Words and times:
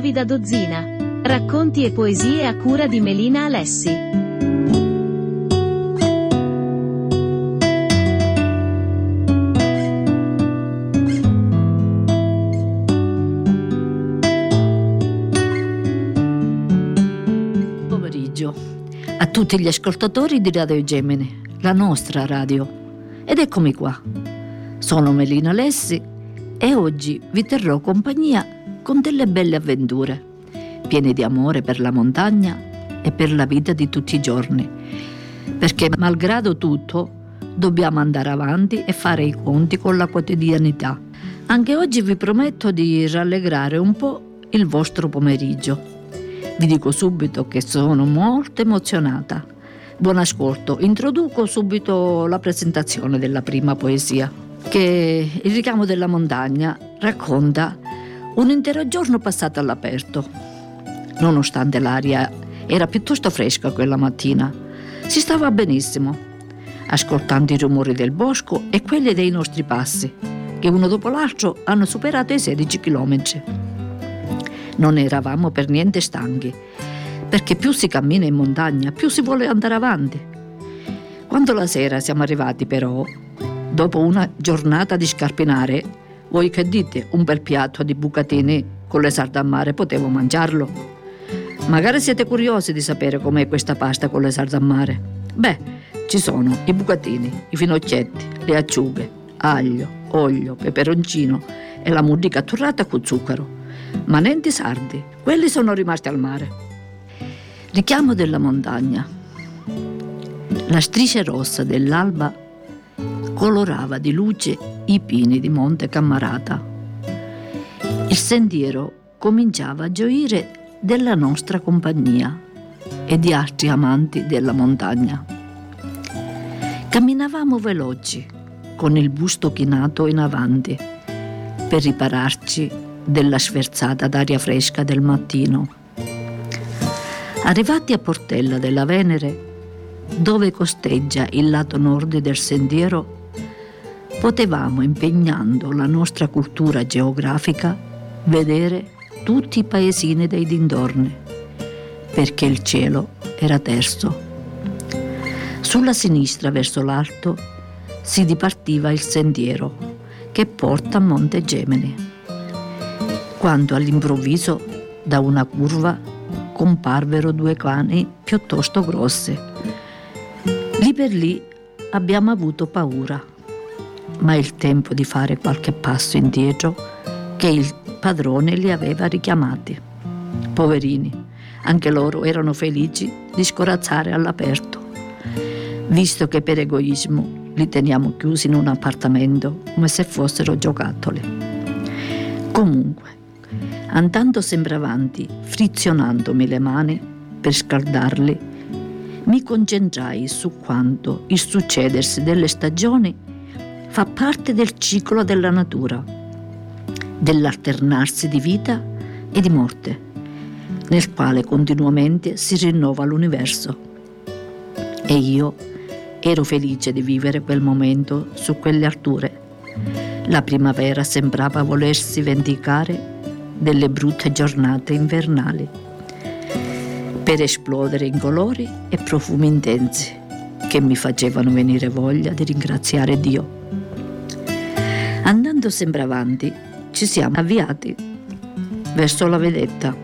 Chiavi 0.00 0.14
da 0.14 0.24
dozzina. 0.24 0.82
Racconti 1.22 1.84
e 1.84 1.90
poesie 1.90 2.46
a 2.46 2.56
cura 2.56 2.86
di 2.86 3.02
Melina 3.02 3.44
Alessi. 3.44 3.94
Pomeriggio 17.86 18.54
a 19.18 19.26
tutti 19.26 19.60
gli 19.60 19.68
ascoltatori 19.68 20.40
di 20.40 20.50
Radio 20.50 20.82
Gemini, 20.82 21.42
la 21.60 21.74
nostra 21.74 22.24
radio. 22.24 22.66
Ed 23.26 23.36
eccomi 23.36 23.74
qua. 23.74 24.00
Sono 24.78 25.12
Melina 25.12 25.50
Alessi 25.50 26.00
e 26.56 26.74
oggi 26.74 27.20
vi 27.32 27.42
terrò 27.44 27.80
compagnia 27.80 28.60
con 28.82 29.00
delle 29.00 29.26
belle 29.26 29.56
avventure, 29.56 30.22
piene 30.88 31.12
di 31.12 31.22
amore 31.22 31.62
per 31.62 31.80
la 31.80 31.90
montagna 31.90 32.56
e 33.02 33.12
per 33.12 33.32
la 33.32 33.46
vita 33.46 33.72
di 33.72 33.88
tutti 33.88 34.16
i 34.16 34.20
giorni. 34.20 34.68
Perché 35.58 35.88
malgrado 35.96 36.56
tutto 36.56 37.10
dobbiamo 37.54 38.00
andare 38.00 38.30
avanti 38.30 38.82
e 38.84 38.92
fare 38.92 39.24
i 39.24 39.32
conti 39.32 39.78
con 39.78 39.96
la 39.96 40.06
quotidianità. 40.06 40.98
Anche 41.46 41.76
oggi 41.76 42.00
vi 42.00 42.16
prometto 42.16 42.70
di 42.70 43.06
rallegrare 43.08 43.76
un 43.76 43.94
po' 43.94 44.38
il 44.50 44.66
vostro 44.66 45.08
pomeriggio. 45.08 45.78
Vi 46.58 46.66
dico 46.66 46.90
subito 46.90 47.48
che 47.48 47.60
sono 47.60 48.04
molto 48.04 48.62
emozionata. 48.62 49.44
Buon 49.96 50.16
ascolto, 50.16 50.78
introduco 50.80 51.46
subito 51.46 52.26
la 52.26 52.38
presentazione 52.38 53.18
della 53.18 53.42
prima 53.42 53.74
poesia, 53.74 54.30
che 54.68 55.30
Il 55.42 55.52
richiamo 55.52 55.84
della 55.84 56.06
montagna 56.06 56.78
racconta 57.00 57.78
un 58.34 58.50
intero 58.50 58.86
giorno 58.86 59.18
passato 59.18 59.60
all'aperto. 59.60 60.24
Nonostante 61.18 61.78
l'aria 61.78 62.30
era 62.66 62.86
piuttosto 62.86 63.30
fresca 63.30 63.72
quella 63.72 63.96
mattina, 63.96 64.52
si 65.06 65.20
stava 65.20 65.50
benissimo, 65.50 66.16
ascoltando 66.86 67.52
i 67.52 67.58
rumori 67.58 67.92
del 67.92 68.12
bosco 68.12 68.64
e 68.70 68.82
quelli 68.82 69.12
dei 69.12 69.30
nostri 69.30 69.64
passi, 69.64 70.12
che 70.58 70.68
uno 70.68 70.86
dopo 70.86 71.08
l'altro 71.08 71.58
hanno 71.64 71.84
superato 71.84 72.32
i 72.32 72.38
16 72.38 72.80
chilometri. 72.80 73.42
Non 74.76 74.96
eravamo 74.98 75.50
per 75.50 75.68
niente 75.68 76.00
stanchi, 76.00 76.54
perché 77.28 77.56
più 77.56 77.72
si 77.72 77.88
cammina 77.88 78.24
in 78.24 78.34
montagna, 78.34 78.92
più 78.92 79.08
si 79.08 79.20
vuole 79.20 79.46
andare 79.46 79.74
avanti. 79.74 80.20
Quando 81.26 81.52
la 81.52 81.66
sera 81.66 82.00
siamo 82.00 82.22
arrivati 82.22 82.66
però, 82.66 83.04
dopo 83.70 83.98
una 83.98 84.30
giornata 84.36 84.96
di 84.96 85.06
scarpinare, 85.06 85.84
voi 86.30 86.48
che 86.50 86.68
dite, 86.68 87.08
un 87.10 87.24
bel 87.24 87.40
piatto 87.40 87.82
di 87.82 87.94
bucatini 87.94 88.64
con 88.88 89.00
le 89.00 89.10
sarde 89.10 89.38
a 89.38 89.42
mare 89.42 89.74
potevo 89.74 90.08
mangiarlo? 90.08 90.68
Magari 91.66 92.00
siete 92.00 92.24
curiosi 92.24 92.72
di 92.72 92.80
sapere 92.80 93.18
com'è 93.18 93.46
questa 93.46 93.74
pasta 93.74 94.08
con 94.08 94.22
le 94.22 94.30
sarde 94.30 94.56
a 94.56 94.60
mare. 94.60 95.00
Beh, 95.34 95.58
ci 96.08 96.18
sono 96.18 96.56
i 96.64 96.72
bucatini, 96.72 97.44
i 97.50 97.56
finocchietti, 97.56 98.44
le 98.46 98.56
acciughe, 98.56 99.10
aglio, 99.36 99.88
olio, 100.08 100.54
peperoncino 100.54 101.42
e 101.82 101.90
la 101.90 102.02
mudica 102.02 102.42
turrata 102.42 102.84
con 102.84 103.04
zucchero. 103.04 103.58
Ma 104.06 104.18
niente 104.18 104.50
sardi, 104.50 105.02
quelli 105.22 105.48
sono 105.48 105.72
rimasti 105.72 106.08
al 106.08 106.18
mare. 106.18 106.48
Richiamo 107.72 108.14
della 108.14 108.38
montagna. 108.38 109.06
La 110.68 110.80
striscia 110.80 111.22
rossa 111.22 111.64
dell'alba 111.64 112.39
colorava 113.40 113.96
di 113.96 114.12
luce 114.12 114.58
i 114.84 115.00
pini 115.00 115.40
di 115.40 115.48
Monte 115.48 115.88
Cammarata. 115.88 116.62
Il 118.08 118.16
sentiero 118.16 119.14
cominciava 119.16 119.84
a 119.84 119.90
gioire 119.90 120.76
della 120.78 121.14
nostra 121.14 121.58
compagnia 121.58 122.38
e 123.06 123.18
di 123.18 123.32
altri 123.32 123.70
amanti 123.70 124.26
della 124.26 124.52
montagna. 124.52 125.24
Camminavamo 126.90 127.58
veloci, 127.58 128.26
con 128.76 128.98
il 128.98 129.08
busto 129.08 129.54
chinato 129.54 130.06
in 130.06 130.18
avanti, 130.18 130.76
per 131.66 131.82
ripararci 131.82 132.70
della 133.06 133.38
sferzata 133.38 134.06
d'aria 134.06 134.38
fresca 134.38 134.82
del 134.82 135.00
mattino. 135.00 135.66
Arrivati 137.44 137.94
a 137.94 137.98
Portella 137.98 138.58
della 138.58 138.84
Venere, 138.84 139.48
dove 140.14 140.50
costeggia 140.50 141.26
il 141.30 141.48
lato 141.48 141.78
nord 141.78 142.18
del 142.18 142.36
sentiero, 142.36 143.16
potevamo, 144.20 144.82
impegnando 144.82 145.72
la 145.72 145.86
nostra 145.86 146.28
cultura 146.28 146.84
geografica, 146.84 147.74
vedere 148.24 148.90
tutti 149.24 149.60
i 149.60 149.64
paesini 149.64 150.26
dei 150.26 150.44
dintorni, 150.44 151.10
perché 152.12 152.44
il 152.44 152.62
cielo 152.62 153.08
era 153.38 153.58
terzo. 153.58 154.28
Sulla 155.62 155.94
sinistra 155.94 156.50
verso 156.50 156.82
l'alto 156.82 157.34
si 158.02 158.26
dipartiva 158.26 158.92
il 158.92 159.00
sentiero 159.00 159.74
che 160.32 160.44
porta 160.44 160.98
a 160.98 161.00
Monte 161.00 161.42
Gemini, 161.42 161.94
quando 163.38 163.74
all'improvviso 163.74 164.60
da 165.02 165.18
una 165.20 165.46
curva 165.46 165.98
comparvero 166.52 167.32
due 167.32 167.56
cani 167.56 168.06
piuttosto 168.22 168.84
grosse. 168.84 169.48
Lì 170.80 170.92
per 170.92 171.10
lì 171.10 171.40
abbiamo 171.92 172.30
avuto 172.30 172.66
paura 172.66 173.29
ma 174.18 174.34
il 174.34 174.56
tempo 174.56 174.92
di 174.92 175.04
fare 175.04 175.38
qualche 175.38 175.72
passo 175.72 176.16
indietro 176.16 176.74
che 177.36 177.48
il 177.48 177.74
padrone 178.00 178.54
li 178.56 178.70
aveva 178.70 179.06
richiamati. 179.06 179.78
Poverini, 180.52 181.10
anche 181.62 181.90
loro 181.90 182.24
erano 182.24 182.52
felici 182.52 183.10
di 183.34 183.44
scorazzare 183.44 184.12
all'aperto, 184.12 184.80
visto 185.88 186.28
che 186.28 186.42
per 186.42 186.58
egoismo 186.58 187.52
li 187.54 187.68
teniamo 187.68 188.16
chiusi 188.16 188.46
in 188.46 188.54
un 188.54 188.68
appartamento 188.68 189.62
come 189.74 189.88
se 189.88 190.04
fossero 190.04 190.56
giocattoli. 190.56 191.20
Comunque, 192.52 193.08
andando 193.88 194.40
sempre 194.40 194.74
avanti, 194.74 195.26
frizionandomi 195.40 196.46
le 196.46 196.58
mani 196.58 197.00
per 197.40 197.52
scaldarli, 197.52 198.38
mi 199.24 199.42
concentrai 199.42 200.26
su 200.28 200.58
quanto 200.58 201.24
il 201.28 201.38
succedersi 201.38 202.22
delle 202.22 202.48
stagioni 202.48 203.14
fa 203.90 204.04
parte 204.04 204.54
del 204.54 204.78
ciclo 204.78 205.24
della 205.24 205.50
natura, 205.50 206.00
dell'alternarsi 207.18 208.28
di 208.28 208.38
vita 208.38 208.80
e 209.32 209.40
di 209.40 209.50
morte, 209.50 209.98
nel 210.90 211.12
quale 211.12 211.44
continuamente 211.44 212.36
si 212.36 212.54
rinnova 212.54 213.04
l'universo. 213.04 213.76
E 215.04 215.14
io 215.14 215.54
ero 216.20 216.44
felice 216.44 216.92
di 216.92 217.02
vivere 217.02 217.40
quel 217.40 217.60
momento 217.60 218.28
su 218.34 218.60
quelle 218.60 218.86
alture. 218.86 219.40
La 220.26 220.42
primavera 220.42 221.02
sembrava 221.02 221.64
volersi 221.64 222.22
vendicare 222.22 223.18
delle 223.58 223.90
brutte 223.90 224.30
giornate 224.30 224.92
invernali, 224.92 225.68
per 227.24 227.42
esplodere 227.42 228.06
in 228.06 228.20
colori 228.20 228.68
e 228.88 228.96
profumi 228.98 229.48
intensi 229.48 230.16
che 230.68 230.80
mi 230.80 230.94
facevano 230.94 231.50
venire 231.50 231.88
voglia 231.88 232.30
di 232.30 232.44
ringraziare 232.44 233.18
Dio. 233.18 233.59
Andando 235.22 235.70
sempre 235.70 236.02
avanti, 236.02 236.52
ci 236.90 237.06
siamo 237.06 237.36
avviati 237.36 237.94
verso 238.94 239.26
la 239.26 239.36
vedetta, 239.36 239.94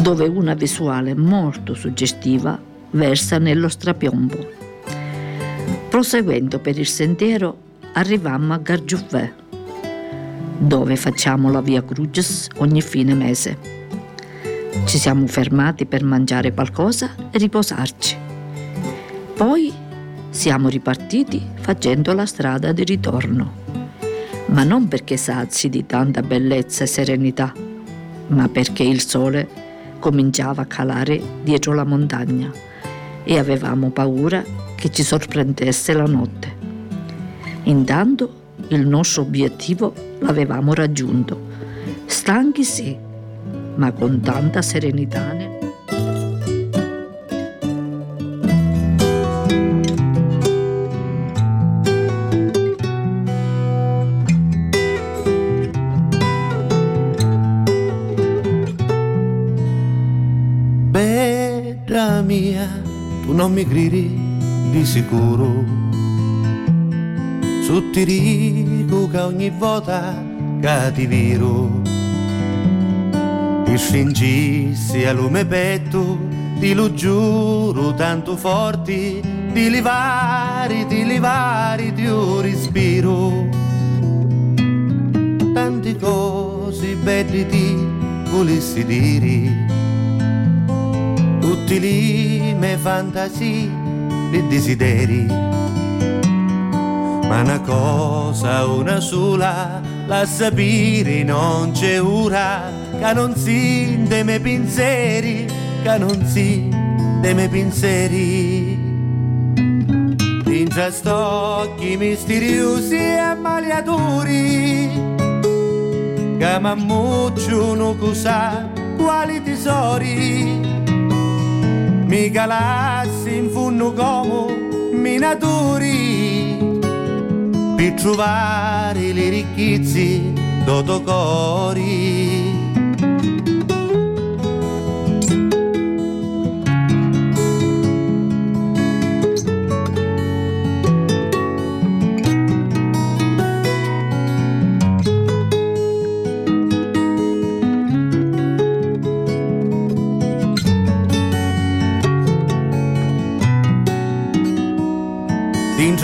dove 0.00 0.26
una 0.26 0.54
visuale 0.54 1.14
molto 1.14 1.74
suggestiva 1.74 2.60
versa 2.90 3.38
nello 3.38 3.68
strapiombo. 3.68 4.62
Proseguendo 5.88 6.58
per 6.58 6.78
il 6.78 6.86
sentiero, 6.86 7.56
arrivammo 7.92 8.54
a 8.54 8.58
Gargiuffè, 8.58 9.32
dove 10.58 10.96
facciamo 10.96 11.50
la 11.50 11.60
via 11.60 11.84
Crucis 11.84 12.48
ogni 12.56 12.80
fine 12.80 13.14
mese. 13.14 13.56
Ci 14.84 14.98
siamo 14.98 15.26
fermati 15.26 15.86
per 15.86 16.02
mangiare 16.02 16.52
qualcosa 16.52 17.14
e 17.30 17.38
riposarci. 17.38 18.16
Poi 19.34 19.72
siamo 20.30 20.68
ripartiti 20.68 21.40
facendo 21.60 22.12
la 22.12 22.26
strada 22.26 22.72
di 22.72 22.82
ritorno 22.82 23.62
ma 24.46 24.64
non 24.64 24.88
perché 24.88 25.16
sazi 25.16 25.68
di 25.68 25.86
tanta 25.86 26.22
bellezza 26.22 26.84
e 26.84 26.86
serenità, 26.86 27.52
ma 28.28 28.48
perché 28.48 28.82
il 28.82 29.00
sole 29.00 29.48
cominciava 29.98 30.62
a 30.62 30.66
calare 30.66 31.20
dietro 31.42 31.72
la 31.72 31.84
montagna 31.84 32.52
e 33.24 33.38
avevamo 33.38 33.90
paura 33.90 34.42
che 34.76 34.90
ci 34.90 35.02
sorprendesse 35.02 35.92
la 35.94 36.04
notte. 36.04 36.52
Intanto 37.64 38.42
il 38.68 38.86
nostro 38.86 39.22
obiettivo 39.22 39.94
l'avevamo 40.20 40.74
raggiunto, 40.74 41.40
stanchi 42.06 42.64
sì, 42.64 42.96
ma 43.76 43.92
con 43.92 44.20
tanta 44.20 44.62
serenità 44.62 45.53
nel 61.94 62.68
non 63.26 63.52
mi 63.52 63.64
gridi 63.64 64.18
di 64.70 64.84
sicuro. 64.84 65.64
Su 67.62 67.90
ti 67.90 68.04
dico 68.04 69.08
che 69.08 69.18
ogni 69.18 69.50
volta 69.56 70.20
che 70.60 70.92
ti 70.92 71.06
viro, 71.06 71.82
ti 73.64 73.78
stringissi 73.78 75.04
a 75.04 75.12
lume 75.12 75.46
petto, 75.46 76.18
ti 76.58 76.74
lo 76.74 76.92
giuro 76.92 77.94
tanto 77.94 78.36
forti, 78.36 79.20
di 79.52 79.70
livari, 79.70 80.86
di 80.86 81.04
livari, 81.04 81.92
un 82.08 82.40
respiro. 82.42 83.48
Tanti 85.54 85.96
cose 85.96 86.96
belli 86.96 87.46
ti 87.46 87.76
volessi 88.30 88.84
dire, 88.84 89.63
tutti 91.44 91.78
lì 91.78 92.54
me 92.54 92.78
fantasie 92.78 93.70
e 94.32 94.42
desideri. 94.44 95.26
Ma 97.28 97.40
una 97.42 97.60
cosa, 97.60 98.64
una 98.64 98.98
sola, 98.98 99.82
la 100.06 100.24
sapere 100.24 101.22
non 101.22 101.72
c'è 101.72 102.00
ora, 102.00 102.72
che 102.98 103.12
non 103.12 103.36
si 103.36 104.04
dei 104.06 104.24
miei 104.24 104.40
pensieri, 104.40 105.46
che 105.82 105.98
non 105.98 106.24
si 106.24 106.66
dei 107.20 107.34
miei 107.34 107.48
pensieri. 107.50 108.92
Pingia 110.44 110.90
stocchi 110.90 111.98
misteriosi 111.98 112.96
e 112.96 113.34
maliatori, 113.38 114.88
che 116.38 116.58
mammucciano 116.58 117.96
cosa, 117.96 118.66
quali 118.96 119.42
tesori 119.42 120.83
mi 122.14 122.30
calassi 122.30 123.34
in 123.38 123.50
funno 123.50 123.92
come 123.92 124.92
minatori 124.92 126.56
per 127.74 127.92
trovare 127.94 129.12
le 129.12 129.28
ricchezze 129.30 130.20
d'otocori. 130.64 132.43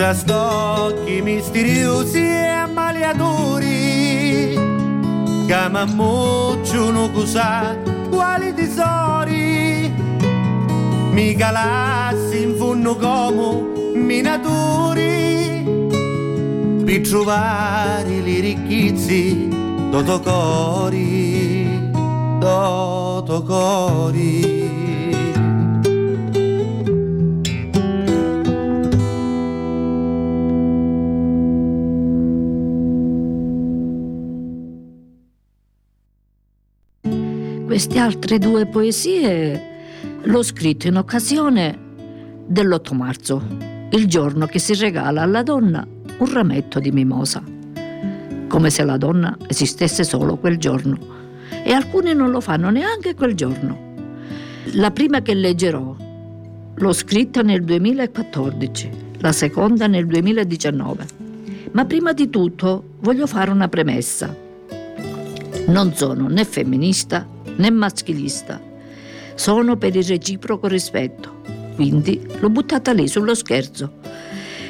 Tingia 0.01 0.15
stocchi 0.15 1.21
misteriosi 1.21 2.23
e 2.23 2.47
ammaliatori. 2.47 4.59
Che 5.47 5.69
mammucciano 5.69 7.11
cosa 7.11 7.77
quali 8.09 8.55
tesori. 8.55 9.93
Mi 11.13 11.35
calassi 11.35 12.45
in 12.45 12.57
funno 12.57 12.97
come 12.97 13.93
minatori 13.95 15.65
per 16.83 17.01
trovare 17.03 18.23
le 18.23 18.41
ricchezze 18.41 19.49
d'otocori 19.91 21.79
d'otocori 22.39 24.60
Queste 37.71 38.01
altre 38.01 38.39
due 38.39 38.67
poesie 38.67 39.63
l'ho 40.23 40.43
scritto 40.43 40.89
in 40.89 40.97
occasione 40.97 41.79
dell'8 42.45 42.97
marzo, 42.97 43.47
il 43.91 44.09
giorno 44.09 44.47
che 44.47 44.59
si 44.59 44.75
regala 44.75 45.23
alla 45.23 45.45
donna 45.45 45.87
un 46.19 46.33
rametto 46.33 46.81
di 46.81 46.91
mimosa, 46.91 47.41
come 48.49 48.71
se 48.71 48.83
la 48.83 48.97
donna 48.97 49.37
esistesse 49.47 50.03
solo 50.03 50.37
quel 50.37 50.59
giorno, 50.59 50.99
e 51.63 51.73
alcuni 51.73 52.13
non 52.13 52.33
lo 52.33 52.41
fanno 52.41 52.71
neanche 52.71 53.15
quel 53.15 53.35
giorno. 53.35 53.95
La 54.73 54.91
prima 54.91 55.23
che 55.23 55.35
leggerò 55.35 55.95
l'ho 56.75 56.93
scritta 56.93 57.43
nel 57.43 57.63
2014, 57.63 58.91
la 59.19 59.31
seconda 59.31 59.87
nel 59.87 60.07
2019, 60.07 61.07
ma 61.71 61.85
prima 61.85 62.13
di 62.15 62.29
tutto 62.31 62.95
voglio 62.99 63.29
fare 63.29 63.53
una 63.53 63.69
premessa. 63.69 64.35
Non 65.69 65.95
sono 65.95 66.27
né 66.27 66.45
femminista 66.45 67.39
né 67.61 67.71
maschilista. 67.71 68.61
Sono 69.35 69.77
per 69.77 69.95
il 69.95 70.05
reciproco 70.05 70.67
rispetto, 70.67 71.43
quindi 71.75 72.27
l'ho 72.39 72.51
buttata 72.51 72.93
lì 72.93 73.07
sullo 73.07 73.35
scherzo. 73.35 73.99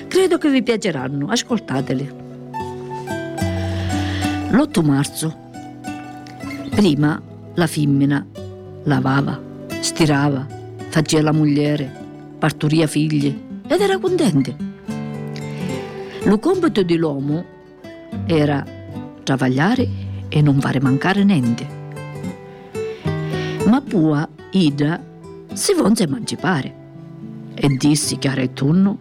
Credo 0.09 0.39
che 0.39 0.51
vi 0.51 0.63
piaceranno, 0.63 1.29
ascoltateli. 1.29 2.11
L'8 4.51 4.85
marzo. 4.85 5.37
Prima 6.71 7.21
la 7.55 7.67
femmina 7.67 8.27
lavava, 8.85 9.41
stirava, 9.81 10.47
faceva 10.89 11.31
la 11.31 11.33
mogliere, 11.33 11.93
partoria 12.39 12.87
figli 12.89 13.41
ed 13.67 13.81
era 13.81 13.99
contenta. 13.99 14.53
Lo 16.25 16.39
compito 16.39 16.83
dell'uomo 16.83 17.45
era 18.27 18.65
travagliare 19.23 19.89
e 20.29 20.43
non 20.43 20.61
fare 20.61 20.81
mancare 20.81 21.23
niente 21.23 21.79
ma 23.67 23.81
poi 23.81 24.25
Ida 24.53 25.01
si 25.53 25.75
volse 25.75 26.05
emancipare 26.05 26.75
e 27.55 27.69
dissi 27.69 28.19
chiaro 28.19 28.41
e 28.41 28.53
tunno, 28.53 28.99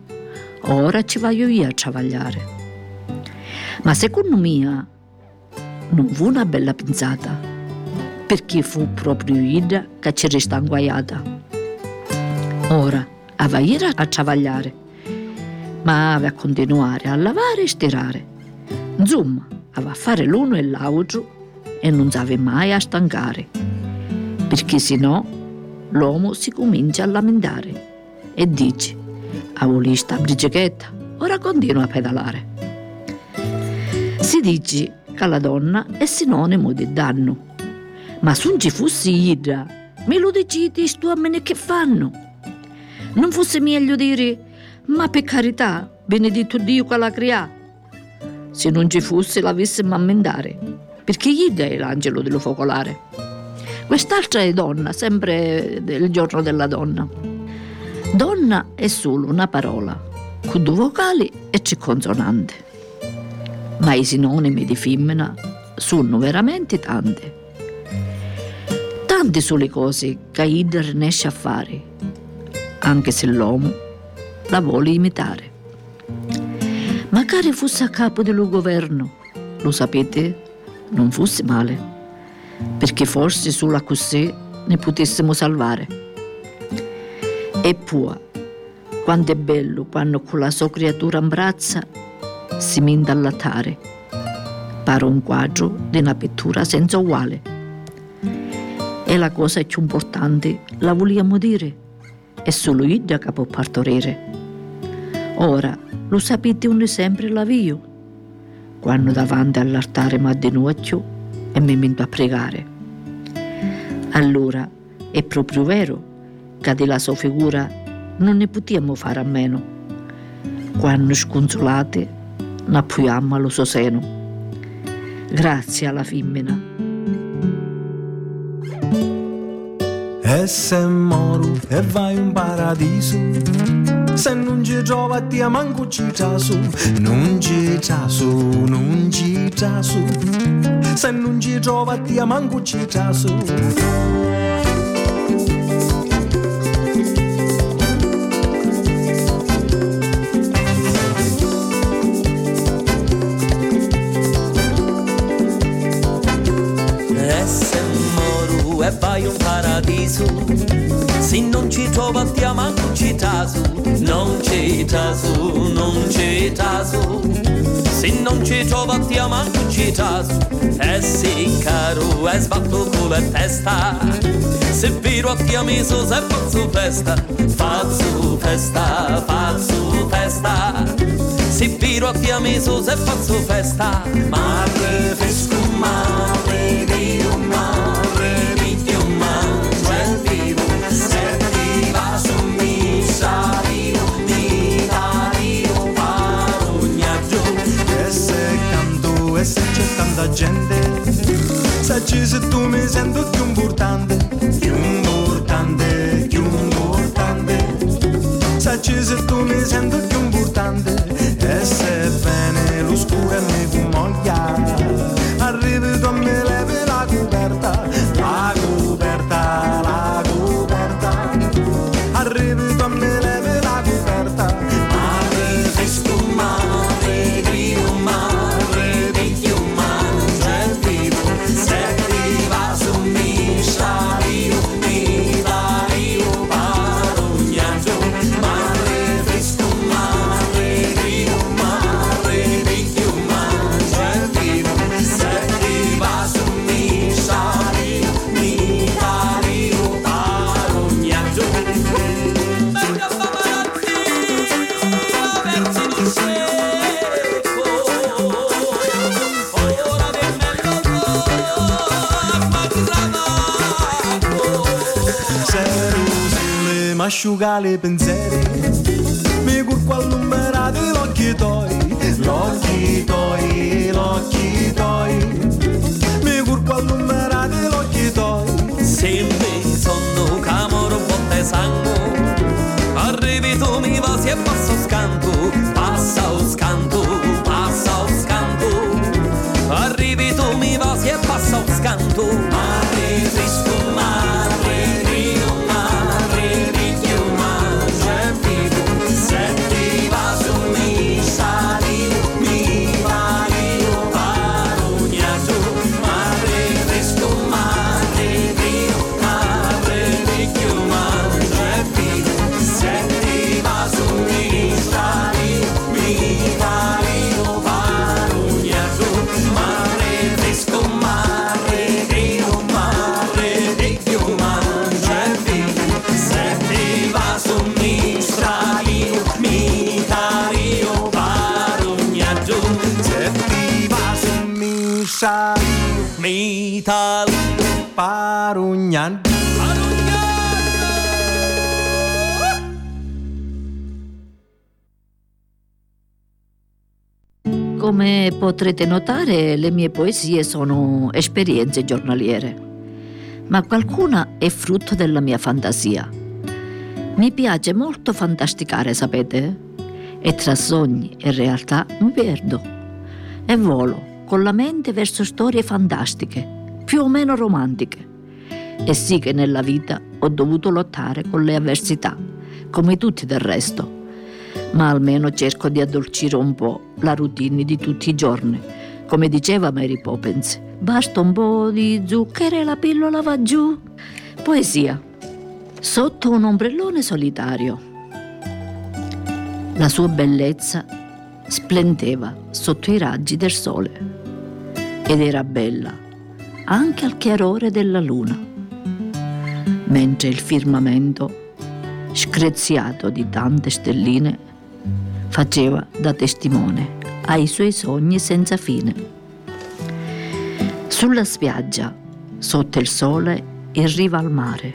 ora 0.64 1.04
ci 1.04 1.18
voglio 1.18 1.48
io 1.48 1.68
a 1.68 1.72
travagliare. 1.72 2.58
Ma 3.84 3.94
secondo 3.94 4.36
me 4.36 4.88
non 5.89 6.08
fu 6.10 6.25
una 6.25 6.46
bella 6.46 6.74
pensata, 6.74 7.39
perché 8.28 8.62
fu 8.62 8.94
proprio 8.94 9.42
Ida 9.42 9.86
che 10.00 10.13
ci 10.13 10.28
resta 10.28 10.58
inguaiata. 10.58 11.22
Ora, 12.70 13.08
aveva 13.38 13.89
a 13.96 14.06
travagliare, 14.06 14.74
ma 15.84 16.16
aveva 16.16 16.30
a 16.30 16.34
continuare 16.34 17.08
a 17.08 17.16
lavare 17.16 17.62
e 17.63 17.68
stirare. 17.68 18.25
Insomma, 18.98 19.48
aveva 19.74 19.92
a 19.92 19.96
fare 19.96 20.25
l'uno 20.25 20.56
e 20.56 20.63
l'altro 20.63 21.38
e 21.82 21.89
non 21.89 22.12
sapeva 22.12 22.44
mai 22.44 22.74
a 22.74 22.80
stancare 22.80 23.69
perché 24.50 24.79
se 24.79 24.96
no 24.96 25.24
l'uomo 25.91 26.34
si 26.34 26.51
comincia 26.51 27.03
a 27.03 27.06
lamentare 27.06 28.32
e 28.34 28.50
dice 28.50 28.98
abolista 29.53 30.18
brigichetta, 30.18 30.91
ora 31.20 31.38
continua 31.38 31.84
a 31.84 31.88
pedalare. 31.88 32.48
Si 34.20 34.39
dice 34.39 35.01
che 35.13 35.27
la 35.27 35.38
donna 35.38 35.86
è 35.98 36.06
sinonimo 36.06 36.74
di 36.74 36.91
danno, 36.91 37.38
ma 38.22 38.34
se 38.34 38.50
non 38.50 38.60
ci 38.60 38.72
fosse 38.72 39.12
Idra, 39.12 39.68
me 40.06 40.18
lo 40.18 40.32
decidi 40.32 40.88
stu 40.88 41.08
uomini 41.08 41.44
che 41.44 41.53
fanno. 41.53 42.12
Non 43.13 43.32
fosse 43.32 43.60
meglio 43.60 43.96
dire, 43.96 44.46
ma 44.86 45.10
per 45.10 45.24
carità, 45.24 45.88
benedetto 46.06 46.58
Dio 46.58 46.86
che 46.86 46.98
la 46.98 47.12
crea. 47.12 47.50
Se 48.50 48.70
non 48.72 48.89
ci 48.89 49.00
fosse 49.00 49.41
l'avessimo 49.41 49.94
a 49.94 50.00
mendare, 50.00 50.58
perché 51.03 51.29
Idra 51.29 51.65
è 51.65 51.77
l'angelo 51.77 52.22
dello 52.22 52.39
focolare. 52.39 53.28
Quest'altra 53.89 54.41
è 54.41 54.53
donna, 54.53 54.93
sempre 54.93 55.81
il 55.84 56.12
giorno 56.12 56.43
della 56.43 56.67
donna. 56.67 57.08
Donna 58.13 58.67
è 58.75 58.86
solo 58.86 59.27
una 59.27 59.48
parola, 59.48 60.00
con 60.46 60.62
due 60.62 60.75
vocali 60.75 61.31
e 61.50 61.60
tre 61.60 61.75
consonanti. 61.75 62.53
Ma 63.79 63.96
i 63.96 64.03
sinonimi 64.03 64.63
di 64.63 64.75
femmina 64.75 65.34
sono 65.75 66.19
veramente 66.19 66.77
tante. 66.77 67.34
Tante 69.08 69.41
sono 69.41 69.62
le 69.62 69.69
cose 69.69 70.17
che 70.29 70.43
Ida 70.43 70.81
riesce 70.81 71.25
a 71.25 71.31
fare, 71.31 71.81
anche 72.81 73.10
se 73.10 73.25
l'uomo 73.25 73.74
la 74.50 74.62
vuole 74.62 74.91
imitare. 74.91 75.51
Magari 77.10 77.51
fosse 77.53 77.86
a 77.86 77.89
capo 77.89 78.22
del 78.22 78.48
governo, 78.48 79.13
lo 79.60 79.72
sapete, 79.72 80.43
non 80.89 81.12
fosse 81.12 81.41
male 81.41 81.98
perché 82.78 83.06
forse 83.06 83.51
sulla 83.51 83.82
così 83.82 84.34
ne 84.66 84.78
potessimo 84.78 85.34
salvare. 85.34 85.88
E 87.62 87.75
poi, 87.75 88.16
quanto 89.04 89.32
è 89.32 89.36
bello 89.36 89.86
quando 89.86 90.22
con 90.22 90.39
la 90.39 90.51
sua 90.51 90.70
creatura 90.70 91.22
braccia 91.22 91.82
si 92.58 92.82
minda 92.82 93.12
allattare. 93.12 93.78
Pare 94.84 95.06
un 95.06 95.22
quadro 95.24 95.75
di 95.89 95.98
una 95.98 96.16
pittura 96.16 96.63
senza 96.63 96.98
uguale. 96.98 97.42
E 99.06 99.18
la 99.18 99.32
cosa 99.32 99.63
più 99.63 99.82
importante 99.82 100.60
la 100.80 100.94
vogliamo 100.94 101.38
dire, 101.38 101.75
è 102.44 102.50
solo 102.50 102.84
Idda 102.84 103.18
che 103.18 103.32
può 103.32 103.46
partorire. 103.46 104.28
Ora, 105.38 105.78
lo 106.08 106.20
sapete 106.20 106.68
un 106.68 106.86
sempre 106.88 107.30
la 107.30 107.44
vio, 107.44 107.82
quando 108.80 109.12
davanti 109.12 109.60
all'altare 109.60 110.18
mi 110.18 110.30
addenucchio 110.30 111.18
e 111.51 111.60
mi 111.60 111.75
metto 111.75 112.03
a 112.03 112.08
pregare. 112.08 112.65
Allora, 114.12 114.70
è 115.12 115.24
proprio 115.24 115.63
vero 115.63 116.03
che 116.62 116.75
della 116.75 117.00
sua 117.00 117.15
figura 117.15 117.70
non 118.18 118.38
ne 118.38 118.48
potevamo 118.48 118.96
fare 118.96 119.20
a 119.20 119.24
meno. 119.24 119.77
Quando 120.77 121.13
sconsolate, 121.13 122.08
n'appuiamo 122.65 123.36
allo 123.36 123.50
suo 123.50 123.65
seno. 123.65 124.01
Grazie 125.32 125.88
alla 125.88 126.03
femmina. 126.03 126.60
E 130.22 130.48
se 130.48 130.86
moro 130.86 131.58
e 131.70 131.82
vai 131.82 132.15
in 132.15 132.32
paradiso 132.32 133.18
Se 134.20 134.34
non 134.34 134.62
ci 134.66 134.82
trova 134.84 135.22
te 135.22 135.48
manco 135.48 135.88
ci 135.88 136.06
traso 136.12 136.60
Non 137.00 137.40
ci 137.40 137.80
traso, 137.80 138.26
non 138.26 139.10
ci 139.10 139.50
Se 140.96 141.12
non 141.12 141.40
ci 141.40 141.58
trova 141.60 141.98
te 141.98 142.22
manco 142.26 142.62
ci 142.62 142.86
paradiso. 159.50 160.25
Se 161.20 161.39
non 161.41 161.70
ci 161.70 161.89
trova 161.89 162.24
ti 162.25 162.46
manco 162.53 162.94
ci 162.94 163.13
taso 163.15 163.62
Non 164.00 164.41
ci 164.41 164.86
taso, 164.86 165.70
non 165.74 166.10
ci 166.10 166.51
taso 166.53 167.22
Se 167.84 168.10
non 168.22 168.44
ci 168.44 168.65
trova 168.65 168.98
ti 169.00 169.20
manco 169.20 169.70
ci 169.70 169.91
taso 169.91 170.50
se 171.01 171.58
caro 171.63 172.29
e 172.29 172.39
sbatto 172.39 172.89
con 172.89 173.10
la 173.10 173.22
testa. 173.22 173.98
Se 174.72 174.89
viro 174.89 175.29
a 175.32 175.38
amiso 175.58 176.06
se 176.08 176.22
faccio 176.27 176.70
festa. 176.70 177.15
Faccio 177.56 178.38
festa, 178.38 179.24
faccio 179.25 180.08
festa. 180.10 180.84
Se 181.50 181.68
viro 181.68 182.08
a 182.08 182.13
ti 182.13 182.29
amiso 182.32 182.82
se 182.84 182.96
faccio 182.96 183.34
festa. 183.46 184.03
Mare 184.29 185.15
fresco, 185.15 185.58
mare 185.77 186.86
dio, 186.86 187.38
tanta 200.20 200.34
gente. 200.34 200.76
Se 201.82 202.06
ci 202.06 202.26
se 202.26 202.40
tu 202.50 202.68
mi 202.68 202.86
sento 202.88 203.28
più 203.30 203.46
importante 203.46 204.18
Più 204.60 204.76
importante, 204.76 206.28
più 206.30 206.44
importante. 206.44 207.78
Se 208.58 208.82
ci 208.82 209.04
se 209.04 209.26
tu 209.26 209.44
mi 209.44 209.64
sento 209.64 209.98
più 209.98 210.20
importante 210.20 210.38
sole 267.10 267.30
m'asciuga 267.39 267.60
le 267.60 267.78
pensieri. 267.78 268.38
Mi 269.44 269.63
curco 269.63 269.94
all'umberate 269.94 270.80
l'occhi 270.92 271.34
tuoi. 271.34 271.68
L'occhi 272.18 273.04
tuoi, 273.04 273.89
l'occhi 273.92 274.74
tuoi. 274.74 275.13
Mi 276.22 276.39
curco 276.46 276.74
all'umberate 276.74 277.68
l'occhi 277.70 278.12
tuoi. 278.12 278.48
Sempre 278.84 279.62
sonno 279.78 280.39
camoro 280.39 280.98
botte 280.98 281.44
sangue 281.44 282.48
Arrivi 282.96 283.58
tu 283.58 283.80
mi 283.80 284.00
va 284.00 284.20
e 284.24 284.36
passa 284.36 284.74
o 284.74 284.78
scanto 284.84 285.51
Passa 285.74 286.32
o 286.32 286.48
scanto, 286.48 287.06
passa 287.44 288.01
o 288.01 288.08
scanto. 288.08 288.68
Arrivi 289.70 290.34
tu 290.34 290.58
mi 290.58 290.78
va 290.78 290.98
e 291.04 291.18
passa 291.25 291.58
o 291.58 291.63
scanto 291.75 292.49
Mi 336.79 336.86
tal 336.86 337.27
parugnan 337.93 339.19
Come 347.77 348.31
potrete 348.39 348.86
notare, 348.86 349.57
le 349.57 349.71
mie 349.71 349.89
poesie 349.89 350.43
sono 350.43 351.09
esperienze 351.12 351.83
giornaliere, 351.83 352.55
ma 353.48 353.62
qualcuna 353.63 354.38
è 354.38 354.48
frutto 354.48 354.95
della 354.95 355.19
mia 355.19 355.38
fantasia. 355.38 356.09
Mi 357.15 357.31
piace 357.33 357.74
molto 357.74 358.13
fantasticare, 358.13 358.93
sapete? 358.93 359.57
E 360.21 360.33
tra 360.33 360.55
sogni 360.55 361.17
e 361.17 361.31
realtà 361.33 361.86
mi 362.00 362.12
perdo 362.12 362.62
e 363.45 363.57
volo 363.57 364.24
con 364.25 364.43
la 364.43 364.53
mente 364.53 364.93
verso 364.93 365.25
storie 365.25 365.63
fantastiche, 365.63 366.59
più 366.89 367.03
o 367.03 367.08
meno 367.08 367.36
romantiche. 367.36 368.08
E 368.84 368.96
sì 368.96 369.19
che 369.19 369.31
nella 369.31 369.62
vita 369.62 370.01
ho 370.17 370.27
dovuto 370.27 370.72
lottare 370.72 371.24
con 371.29 371.43
le 371.43 371.53
avversità, 371.53 372.17
come 372.72 372.98
tutti 372.98 373.27
del 373.27 373.39
resto 373.39 373.98
ma 374.72 374.89
almeno 374.89 375.29
cerco 375.29 375.69
di 375.69 375.81
addolcire 375.81 376.36
un 376.36 376.55
po' 376.55 376.93
la 377.01 377.13
routine 377.13 377.63
di 377.63 377.77
tutti 377.77 378.10
i 378.10 378.15
giorni. 378.15 378.60
Come 379.05 379.29
diceva 379.29 379.72
Mary 379.72 380.01
Poppins, 380.01 380.60
basta 380.79 381.22
un 381.22 381.31
po' 381.31 381.69
di 381.69 382.01
zucchero 382.05 382.55
e 382.55 382.63
la 382.63 382.75
pillola 382.75 383.22
va 383.22 383.39
giù. 383.41 383.77
Poesia. 384.41 385.00
Sotto 385.79 386.31
un 386.31 386.43
ombrellone 386.43 387.03
solitario. 387.03 387.79
La 389.75 389.89
sua 389.89 390.08
bellezza 390.08 390.86
splendeva 391.48 392.36
sotto 392.50 392.91
i 392.91 392.98
raggi 392.98 393.38
del 393.38 393.51
sole 393.51 393.91
ed 395.05 395.22
era 395.22 395.43
bella 395.43 396.08
anche 396.72 397.06
al 397.06 397.18
chiarore 397.18 397.72
della 397.72 398.00
luna, 398.00 398.38
mentre 399.86 400.30
il 400.30 400.40
firmamento 400.40 401.54
screziato 402.12 403.10
di 403.10 403.28
tante 403.28 403.72
stelline, 403.72 404.38
faceva 405.30 405.84
da 406.00 406.14
testimone 406.14 406.98
ai 407.26 407.48
suoi 407.48 407.72
sogni 407.72 408.20
senza 408.20 408.56
fine. 408.56 408.94
Sulla 410.88 411.24
spiaggia, 411.24 411.92
sotto 412.38 412.78
il 412.78 412.88
sole, 412.88 413.44
in 413.72 413.96
riva 413.96 414.20
al 414.20 414.32
mare, 414.32 414.74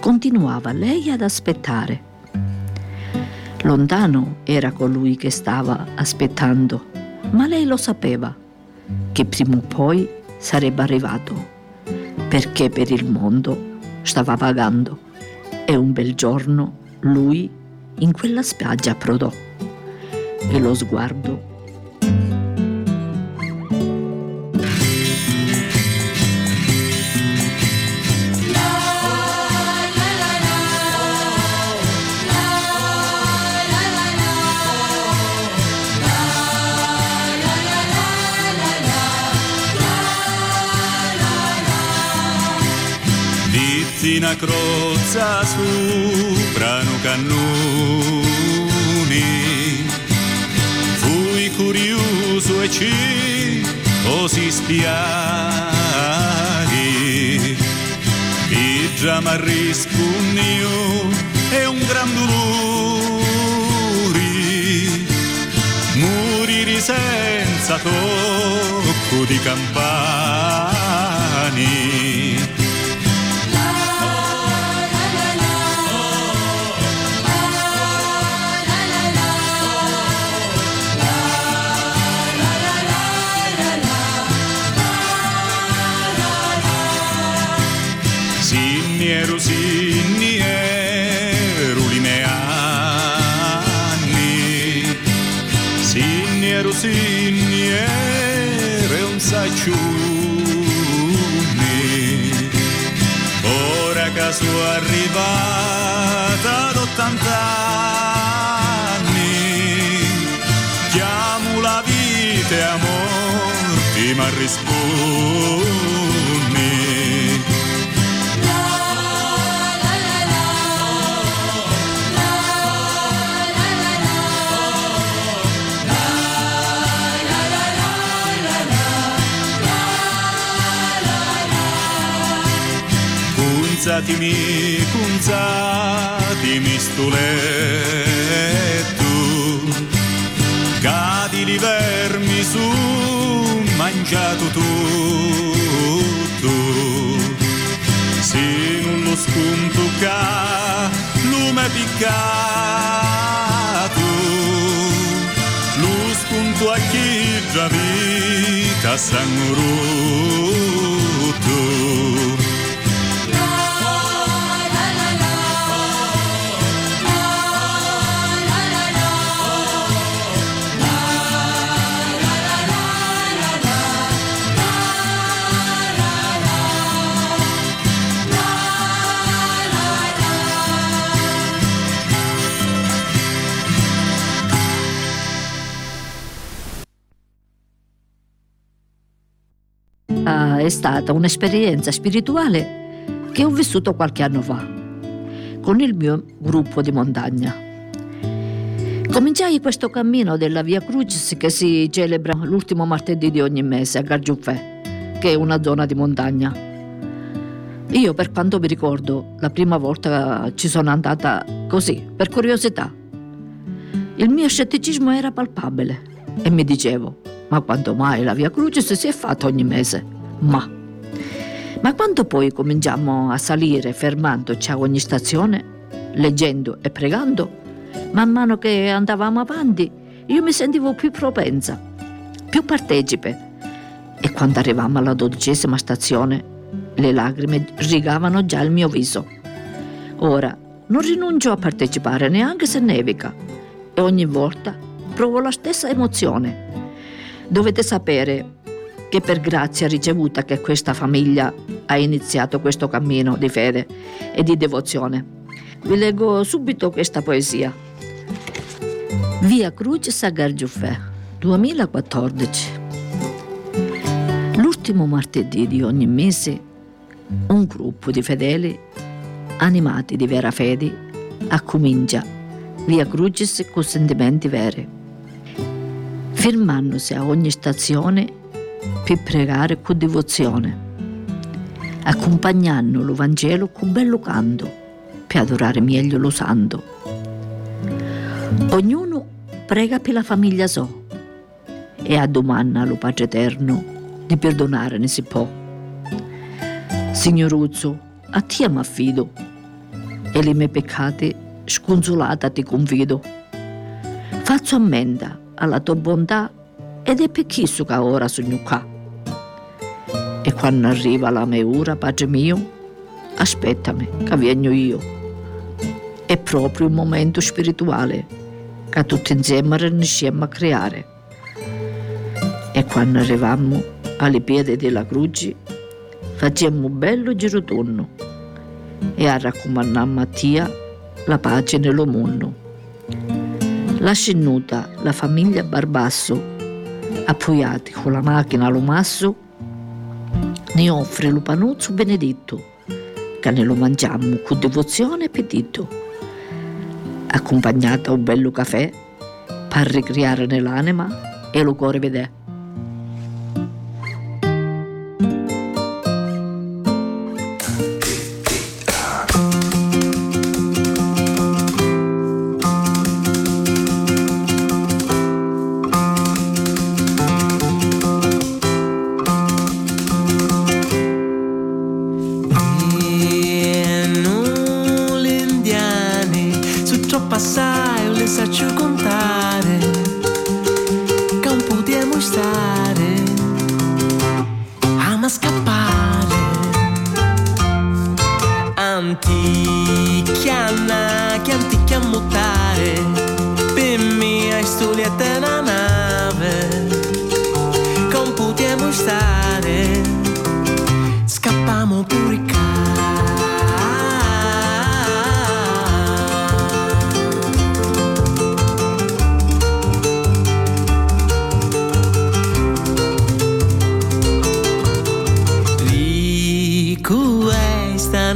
continuava 0.00 0.72
lei 0.72 1.10
ad 1.10 1.22
aspettare. 1.22 2.08
Lontano 3.62 4.36
era 4.44 4.70
colui 4.72 5.16
che 5.16 5.30
stava 5.30 5.86
aspettando, 5.94 6.84
ma 7.30 7.46
lei 7.46 7.64
lo 7.64 7.78
sapeva 7.78 8.36
che 9.12 9.24
prima 9.24 9.56
o 9.56 9.60
poi 9.60 10.18
sarebbe 10.40 10.82
arrivato, 10.82 11.48
perché 12.28 12.68
per 12.70 12.90
il 12.90 13.04
mondo 13.04 13.78
stava 14.02 14.34
vagando. 14.34 14.98
E 15.64 15.76
un 15.76 15.92
bel 15.92 16.14
giorno 16.14 16.78
lui 17.00 17.48
in 17.98 18.12
quella 18.12 18.42
spiaggia 18.42 18.92
approdò 18.92 19.30
e 20.50 20.58
lo 20.58 20.74
sguardo 20.74 21.49
una 44.30 44.36
crozza 44.36 45.44
sopra 45.44 46.80
un 46.80 47.00
cannoni 47.02 48.28
Fui 50.98 51.50
curioso 51.56 52.62
e 52.62 52.70
ci 52.70 53.66
così 54.04 54.50
spiaghi. 54.50 54.88
E 58.50 58.88
già 58.96 59.20
mi 59.20 59.36
rispunnio 59.36 61.08
è 61.50 61.64
un 61.66 61.78
gran 61.86 62.14
dolore. 62.14 62.28
Morire 65.94 66.80
senza 66.80 67.78
tocco 67.78 69.24
di 69.26 69.38
campani 69.40 70.70
un 99.30 99.36
sacciuni. 99.36 99.80
Ora 103.84 104.10
che 104.10 104.32
sono 104.32 104.62
arrivata 104.76 106.68
ad 106.68 106.76
80 106.76 107.38
anni, 108.96 110.04
chiamo 110.90 111.60
la 111.60 111.82
vita 111.84 112.54
e 112.54 112.62
a 112.62 112.76
morti, 112.76 114.14
ma 114.14 114.28
rispondi. 114.36 115.59
Punzatimi, 133.90 134.86
punzatimi 134.92 136.78
sto 136.78 137.08
letto, 137.08 139.02
cadi 140.80 141.44
li 141.44 141.58
vermi 141.58 142.44
su, 142.44 142.60
mangiato 143.76 144.46
tutto. 144.50 146.52
Se 148.20 148.38
non 148.84 149.02
lo 149.02 149.16
spunto 149.16 149.80
ca, 149.98 150.88
lume 151.28 151.68
piccato, 151.70 152.10
lo 155.80 156.14
spunto 156.14 156.70
a 156.70 156.78
chi 156.78 157.42
già 157.52 157.66
vita 157.66 158.96
sanguruto. 158.96 160.40
È 190.70 190.72
stata 190.72 191.12
un'esperienza 191.12 191.90
spirituale 191.90 193.02
che 193.32 193.42
ho 193.42 193.48
vissuto 193.48 193.92
qualche 193.94 194.22
anno 194.22 194.40
fa 194.40 194.64
con 195.60 195.80
il 195.80 195.96
mio 195.96 196.22
gruppo 196.38 196.80
di 196.80 196.92
montagna. 196.92 197.52
Cominciai 199.10 199.60
questo 199.60 199.90
cammino 199.90 200.36
della 200.36 200.62
Via 200.62 200.80
Crucis 200.80 201.34
che 201.36 201.50
si 201.50 201.88
celebra 201.90 202.34
l'ultimo 202.44 202.86
martedì 202.86 203.32
di 203.32 203.40
ogni 203.40 203.64
mese 203.64 203.98
a 203.98 204.02
Gargiuffè, 204.02 205.18
che 205.18 205.32
è 205.32 205.34
una 205.34 205.60
zona 205.60 205.86
di 205.86 205.94
montagna. 205.94 206.54
Io, 207.88 208.14
per 208.14 208.30
quanto 208.30 208.60
mi 208.60 208.68
ricordo, 208.68 209.34
la 209.40 209.50
prima 209.50 209.76
volta 209.76 210.52
ci 210.54 210.68
sono 210.68 210.90
andata 210.90 211.44
così, 211.68 212.00
per 212.14 212.28
curiosità. 212.28 212.94
Il 214.14 214.28
mio 214.28 214.48
scetticismo 214.48 215.10
era 215.10 215.32
palpabile 215.32 216.00
e 216.42 216.48
mi 216.48 216.62
dicevo, 216.62 217.22
ma 217.48 217.60
quanto 217.60 217.96
mai 217.96 218.22
la 218.22 218.34
Via 218.34 218.50
Crucis 218.50 218.92
si 218.92 219.08
è 219.08 219.12
fatta 219.12 219.46
ogni 219.46 219.64
mese? 219.64 220.18
Ma... 220.40 220.78
Ma 221.82 221.94
quando 221.94 222.24
poi 222.26 222.52
cominciamo 222.52 223.30
a 223.30 223.38
salire 223.38 223.94
fermandoci 223.94 224.70
a 224.70 224.78
ogni 224.78 224.98
stazione, 224.98 225.64
leggendo 226.12 226.78
e 226.82 226.90
pregando, 226.90 227.50
man 228.12 228.30
mano 228.30 228.58
che 228.58 228.90
andavamo 228.90 229.40
avanti, 229.40 229.90
io 230.26 230.42
mi 230.42 230.52
sentivo 230.52 230.92
più 230.92 231.10
propensa, 231.10 231.80
più 232.50 232.64
partecipe. 232.64 233.48
E 234.20 234.30
quando 234.32 234.58
arrivavamo 234.58 234.98
alla 234.98 235.14
dodicesima 235.14 235.78
stazione, 235.78 236.44
le 236.94 237.12
lacrime 237.12 237.66
rigavano 237.76 238.44
già 238.44 238.60
il 238.60 238.70
mio 238.70 238.88
viso. 238.88 239.26
Ora 240.16 240.54
non 240.86 241.00
rinuncio 241.00 241.50
a 241.50 241.56
partecipare 241.56 242.28
neanche 242.28 242.66
se 242.66 242.78
nevica 242.78 243.32
e 243.94 244.00
ogni 244.02 244.26
volta 244.26 244.76
provo 245.14 245.40
la 245.40 245.50
stessa 245.50 245.88
emozione. 245.88 246.68
Dovete 247.48 247.82
sapere 247.82 248.58
che 249.10 249.20
per 249.20 249.40
grazia 249.40 249.88
ricevuta 249.88 250.44
che 250.44 250.60
questa 250.60 250.94
famiglia 250.94 251.52
ha 251.86 251.98
iniziato 251.98 252.60
questo 252.60 252.88
cammino 252.88 253.36
di 253.36 253.48
fede 253.48 253.86
e 254.32 254.44
di 254.44 254.56
devozione. 254.56 255.38
Vi 255.82 255.96
leggo 255.96 256.44
subito 256.44 256.90
questa 256.90 257.20
poesia. 257.20 257.74
Via 259.40 259.72
Crucis 259.72 260.22
a 260.22 260.30
Gargiuffè, 260.30 260.96
2014. 261.38 262.70
L'ultimo 264.56 265.06
martedì 265.06 265.66
di 265.66 265.82
ogni 265.82 266.06
mese, 266.06 266.60
un 267.48 267.64
gruppo 267.66 268.12
di 268.12 268.22
fedeli, 268.22 268.78
animati 269.58 270.14
di 270.16 270.26
vera 270.28 270.52
fede, 270.52 271.08
accomincia 271.48 272.24
Via 272.86 273.06
Crucis 273.06 273.66
con 273.72 273.82
sentimenti 273.82 274.46
veri, 274.46 274.86
fermandosi 276.32 277.14
a 277.14 277.24
ogni 277.24 277.50
stazione 277.50 278.38
per 279.04 279.22
pregare 279.22 279.80
con 279.80 279.98
devozione, 279.98 280.76
accompagnando 282.04 283.02
lo 283.02 283.14
Vangelo 283.14 283.68
con 283.68 283.92
bello 283.92 284.18
canto, 284.18 284.70
per 285.26 285.42
adorare 285.42 285.80
meglio 285.80 286.18
lo 286.18 286.30
santo. 286.30 286.82
Ognuno 288.70 289.26
prega 289.66 289.98
per 289.98 290.14
la 290.14 290.22
famiglia 290.22 290.66
so 290.66 291.04
e 292.02 292.16
addomanda 292.16 292.80
allo 292.80 292.96
Padre 292.96 293.24
Eterno 293.24 293.84
di 294.26 294.36
perdonare 294.36 294.98
ne 294.98 295.08
si 295.08 295.22
può. 295.22 295.48
Signoruzzo, 297.12 297.98
a 298.30 298.40
te 298.40 298.68
mi 298.68 298.78
affido 298.78 299.30
e 300.32 300.42
le 300.42 300.54
mie 300.54 300.68
peccati 300.68 301.34
sconsolata 301.64 302.50
ti 302.50 302.62
confido. 302.62 303.20
Faccio 304.42 304.76
ammenda 304.76 305.38
alla 305.54 305.80
tua 305.80 305.96
bontà 305.96 306.50
ed 307.10 307.20
è 307.20 307.28
per 307.28 307.44
questo 307.46 307.84
che 307.84 307.94
ora 307.94 308.28
sono 308.28 308.56
qua. 308.62 308.86
E 310.42 310.52
quando 310.52 310.86
arriva 310.86 311.28
la 311.30 311.44
mia 311.44 311.66
ora, 311.66 311.96
Padre 311.96 312.28
mio, 312.28 312.70
aspettami 313.34 314.08
che 314.22 314.36
vengo 314.36 314.70
io. 314.70 315.00
È 316.24 316.36
proprio 316.38 316.86
un 316.86 316.92
momento 316.92 317.40
spirituale 317.40 318.24
che 318.88 319.04
tutti 319.06 319.32
insieme 319.32 319.76
riusciamo 319.76 320.44
a 320.44 320.46
creare. 320.46 321.06
E 322.72 322.84
quando 322.84 323.18
arriviamo 323.18 323.82
alle 324.18 324.40
piedi 324.40 324.76
della 324.76 325.04
croce, 325.04 325.56
facciamo 326.36 326.86
un 326.86 326.96
bello 326.96 327.34
girotorno 327.34 328.08
e 329.16 329.26
a 329.26 329.36
raccomandare 329.36 329.98
a 329.98 330.04
Mattia 330.04 330.70
la 331.26 331.38
pace 331.40 331.76
nello 331.78 332.06
mondo. 332.06 332.54
La 333.98 334.12
scennuta, 334.12 334.88
la 335.02 335.12
famiglia 335.12 335.64
Barbasso, 335.64 336.49
appoggiati 337.26 337.92
con 337.92 338.12
la 338.12 338.20
macchina 338.22 338.66
allo 338.66 338.80
masso, 338.80 339.34
ne 340.74 340.90
offre 340.90 341.30
lo 341.30 341.40
panuzzo 341.40 341.92
benedetto, 341.92 342.62
che 343.40 343.50
ne 343.50 343.62
lo 343.62 343.74
mangiamo 343.74 344.36
con 344.44 344.58
devozione 344.58 345.24
e 345.24 345.26
appetito, 345.26 345.88
accompagnata 347.26 348.10
a 348.10 348.14
un 348.14 348.24
bello 348.24 348.50
caffè 348.50 348.90
per 349.68 349.86
ricreare 349.86 350.46
nell'anima 350.46 351.50
e 351.50 351.62
lo 351.62 351.74
cuore 351.74 351.98
vedere. 351.98 352.39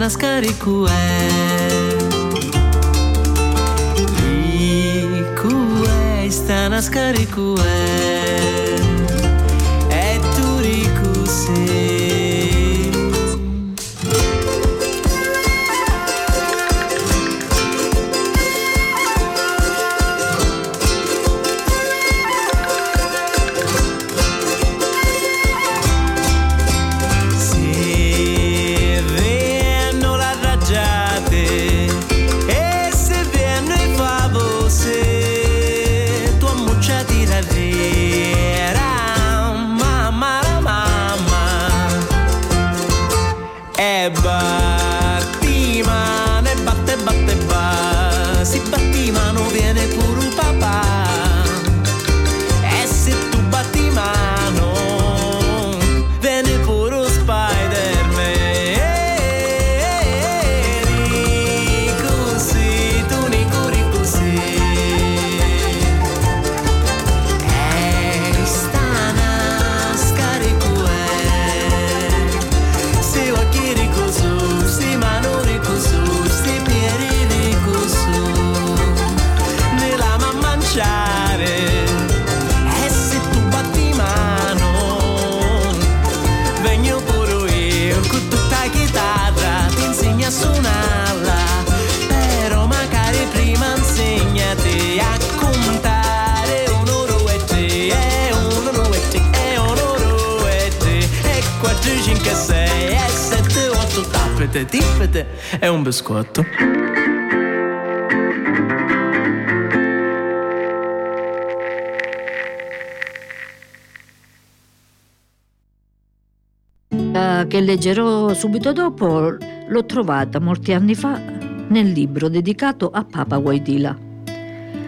azkar 0.05 0.43
ikue 0.45 0.91
Ikue, 4.53 6.27
iztan 6.27 6.73
azkar 6.73 7.15
ikue 7.17 8.84
tappete, 104.55 104.67
tippete, 104.67 105.27
e 105.59 105.69
un 105.69 105.83
biscotto. 105.83 106.45
Eh, 116.91 117.47
che 117.49 117.61
leggerò 117.61 118.33
subito 118.33 118.73
dopo 118.73 119.37
l'ho 119.67 119.87
trovata 119.87 120.39
molti 120.39 120.73
anni 120.73 120.95
fa 120.95 121.19
nel 121.69 121.91
libro 121.91 122.29
dedicato 122.29 122.91
a 122.91 123.05
Papa 123.05 123.39
Guaidila. 123.39 123.97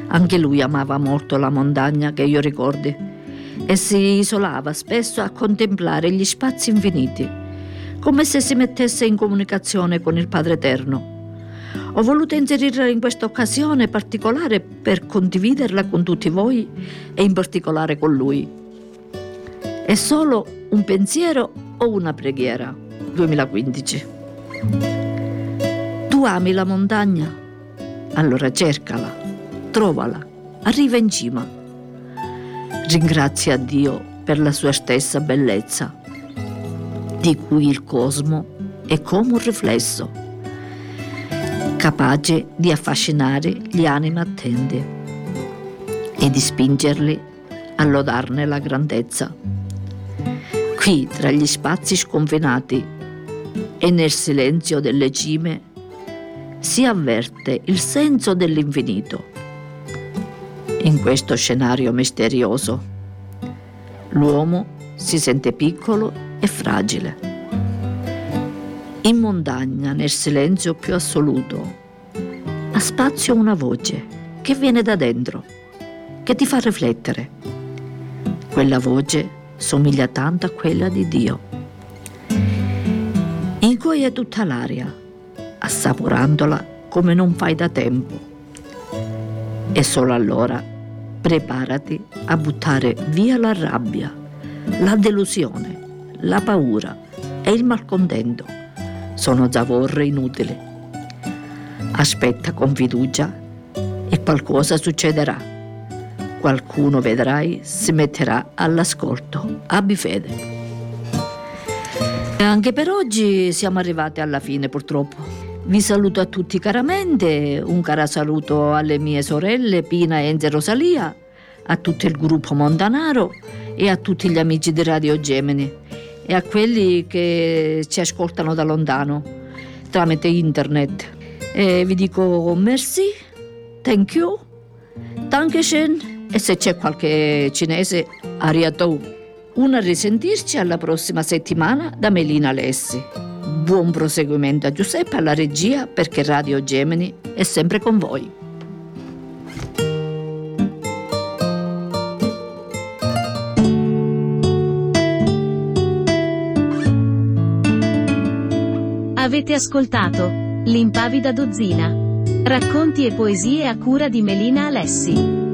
Anche 0.09 0.39
lui 0.39 0.61
amava 0.61 0.99
molto 0.99 1.37
la 1.37 1.51
montagna, 1.51 2.13
che 2.13 2.23
io 2.23 2.39
ricordi, 2.39 2.95
e 3.67 3.77
si 3.77 4.19
isolava 4.19 4.73
spesso 4.73 5.21
a 5.21 5.31
contemplare 5.31 6.13
gli 6.13 6.25
spazi 6.25 6.71
infiniti, 6.71 7.29
come 8.07 8.25
se 8.25 8.41
si 8.41 8.55
mettesse 8.55 9.05
in 9.05 9.17
comunicazione 9.17 10.01
con 10.01 10.17
il 10.17 10.29
Padre 10.29 10.53
Eterno. 10.53 11.41
Ho 11.95 12.03
voluto 12.03 12.37
inserirla 12.37 12.87
in 12.87 13.01
questa 13.01 13.27
occasione 13.27 13.89
particolare 13.89 14.61
per 14.61 15.07
condividerla 15.07 15.87
con 15.87 16.05
tutti 16.05 16.29
voi 16.29 16.69
e 17.15 17.25
in 17.25 17.33
particolare 17.33 17.99
con 17.99 18.15
lui. 18.15 18.49
È 19.85 19.95
solo 19.97 20.47
un 20.69 20.85
pensiero 20.85 21.53
o 21.79 21.91
una 21.91 22.15
preghiera? 22.15 22.73
2015. 23.13 24.07
Tu 26.09 26.25
ami 26.25 26.53
la 26.53 26.65
montagna? 26.65 27.29
Allora 28.13 28.53
cercala, 28.53 29.13
trovala, 29.73 30.25
arriva 30.63 30.97
in 30.97 31.11
cima. 31.11 31.45
Ringrazia 32.87 33.57
Dio 33.57 34.01
per 34.23 34.39
la 34.39 34.53
sua 34.53 34.71
stessa 34.71 35.19
bellezza, 35.19 35.93
di 37.27 37.35
cui 37.35 37.67
il 37.67 37.83
cosmo 37.83 38.47
è 38.87 39.03
come 39.03 39.33
un 39.33 39.39
riflesso, 39.39 40.09
capace 41.75 42.47
di 42.55 42.71
affascinare 42.71 43.51
gli 43.51 43.85
animi 43.85 44.21
attenti 44.21 44.85
e 46.21 46.31
di 46.31 46.39
spingerli 46.39 47.21
a 47.75 47.85
lodarne 47.85 48.47
la 48.47 48.61
grandezza. 48.61 49.35
Qui, 50.77 51.09
tra 51.09 51.33
gli 51.33 51.47
spazi 51.47 51.97
sconfinati 51.97 52.85
e 53.79 53.91
nel 53.91 54.13
silenzio 54.13 54.79
delle 54.79 55.11
cime, 55.11 55.61
si 56.61 56.85
avverte 56.85 57.61
il 57.65 57.81
senso 57.81 58.35
dell'infinito. 58.35 59.25
In 60.83 61.01
questo 61.01 61.35
scenario 61.35 61.91
misterioso, 61.91 62.81
l'uomo 64.11 64.75
si 64.95 65.19
sente 65.19 65.53
piccolo 65.53 66.26
e 66.39 66.47
fragile. 66.47 67.17
In 69.03 69.19
montagna, 69.19 69.93
nel 69.93 70.11
silenzio 70.11 70.75
più 70.75 70.95
assoluto, 70.95 71.85
ha 72.73 72.79
spazio 72.79 73.35
una 73.35 73.55
voce 73.55 74.05
che 74.43 74.55
viene 74.55 74.83
da 74.83 74.97
dentro, 74.97 75.45
che 76.23 76.35
ti 76.35 76.45
fa 76.45 76.59
riflettere. 76.59 77.31
Quella 78.53 78.79
voce 78.79 79.29
somiglia 79.57 80.09
tanto 80.09 80.47
a 80.47 80.51
quella 80.51 80.89
di 80.89 81.07
Dio. 81.09 81.41
Ingoia 83.61 84.11
tutta 84.11 84.45
l'aria, 84.45 84.93
assaporandola 85.59 86.65
come 86.89 87.15
non 87.15 87.35
fai 87.35 87.55
da 87.55 87.69
tempo. 87.69 88.19
E 89.73 89.83
solo 89.83 90.15
allora 90.15 90.63
preparati 91.21 92.01
a 92.27 92.37
buttare 92.37 92.95
via 93.09 93.37
la 93.37 93.53
rabbia, 93.53 94.15
la 94.81 94.97
delusione, 94.97 95.76
la 96.21 96.41
paura 96.41 96.97
e 97.43 97.51
il 97.51 97.65
malcontento. 97.65 98.45
Sono 99.15 99.51
zavorre 99.51 100.07
inutili. 100.07 100.57
Aspetta 101.93 102.53
con 102.53 102.75
fiducia 102.75 103.33
e 104.09 104.23
qualcosa 104.23 104.77
succederà 104.77 105.55
qualcuno 106.47 107.01
vedrai 107.01 107.59
si 107.65 107.91
metterà 107.91 108.53
all'ascolto. 108.55 109.63
Abbi 109.67 109.97
fede. 109.97 110.55
Anche 112.39 112.73
per 112.73 112.89
oggi 112.89 113.53
siamo 113.53 113.81
arrivati 113.81 114.21
alla 114.21 114.39
fine 114.39 114.69
purtroppo. 114.69 115.17
Vi 115.65 115.81
saluto 115.81 116.21
a 116.21 116.27
tutti 116.27 116.61
caramente, 116.61 117.61
un 117.65 117.81
caro 117.81 118.07
saluto 118.07 118.73
alle 118.73 118.99
mie 119.01 119.23
sorelle 119.23 119.83
Pina, 119.83 120.23
Enze 120.23 120.47
e 120.47 120.51
Rosalia, 120.51 121.13
a 121.67 121.77
tutto 121.77 122.07
il 122.07 122.17
gruppo 122.17 122.55
Montanaro 122.55 123.33
e 123.75 123.89
a 123.89 123.97
tutti 123.97 124.31
gli 124.31 124.39
amici 124.39 124.73
di 124.73 124.85
Radio 124.85 125.19
Gemini 125.19 125.69
e 126.27 126.35
a 126.35 126.43
quelli 126.43 127.07
che 127.07 127.85
ci 127.89 128.01
ascoltano 128.01 128.55
da 128.55 128.65
lontano 128.65 129.23
tramite 129.91 130.29
internet. 130.29 131.09
E 131.55 131.85
vi 131.85 131.95
dico 131.95 132.55
merci, 132.57 133.05
thank 133.83 134.15
you, 134.15 134.39
dankeschön 135.29 136.27
e 136.31 136.39
se 136.39 136.57
c'è 136.57 136.77
qualche 136.77 137.51
cinese, 137.53 138.07
ariatou. 138.39 139.15
Un 139.55 139.75
a 139.75 139.81
risentirci 139.81 140.59
alla 140.59 140.77
prossima 140.77 141.23
settimana 141.23 141.95
da 141.97 142.11
Melina 142.11 142.53
Lessi. 142.53 143.03
Buon 143.63 143.91
proseguimento 143.91 144.67
a 144.67 144.73
Giuseppe 144.73 145.17
alla 145.17 145.33
regia 145.33 145.87
perché 145.87 146.23
Radio 146.25 146.63
Gemini 146.63 147.15
è 147.35 147.43
sempre 147.43 147.81
con 147.81 147.97
voi. 147.97 148.46
Avete 159.37 159.53
ascoltato 159.53 160.29
L'impavida 160.65 161.31
dozzina. 161.31 161.95
Racconti 162.43 163.05
e 163.05 163.13
poesie 163.13 163.69
a 163.69 163.77
cura 163.77 164.09
di 164.09 164.23
Melina 164.23 164.65
Alessi. 164.65 165.46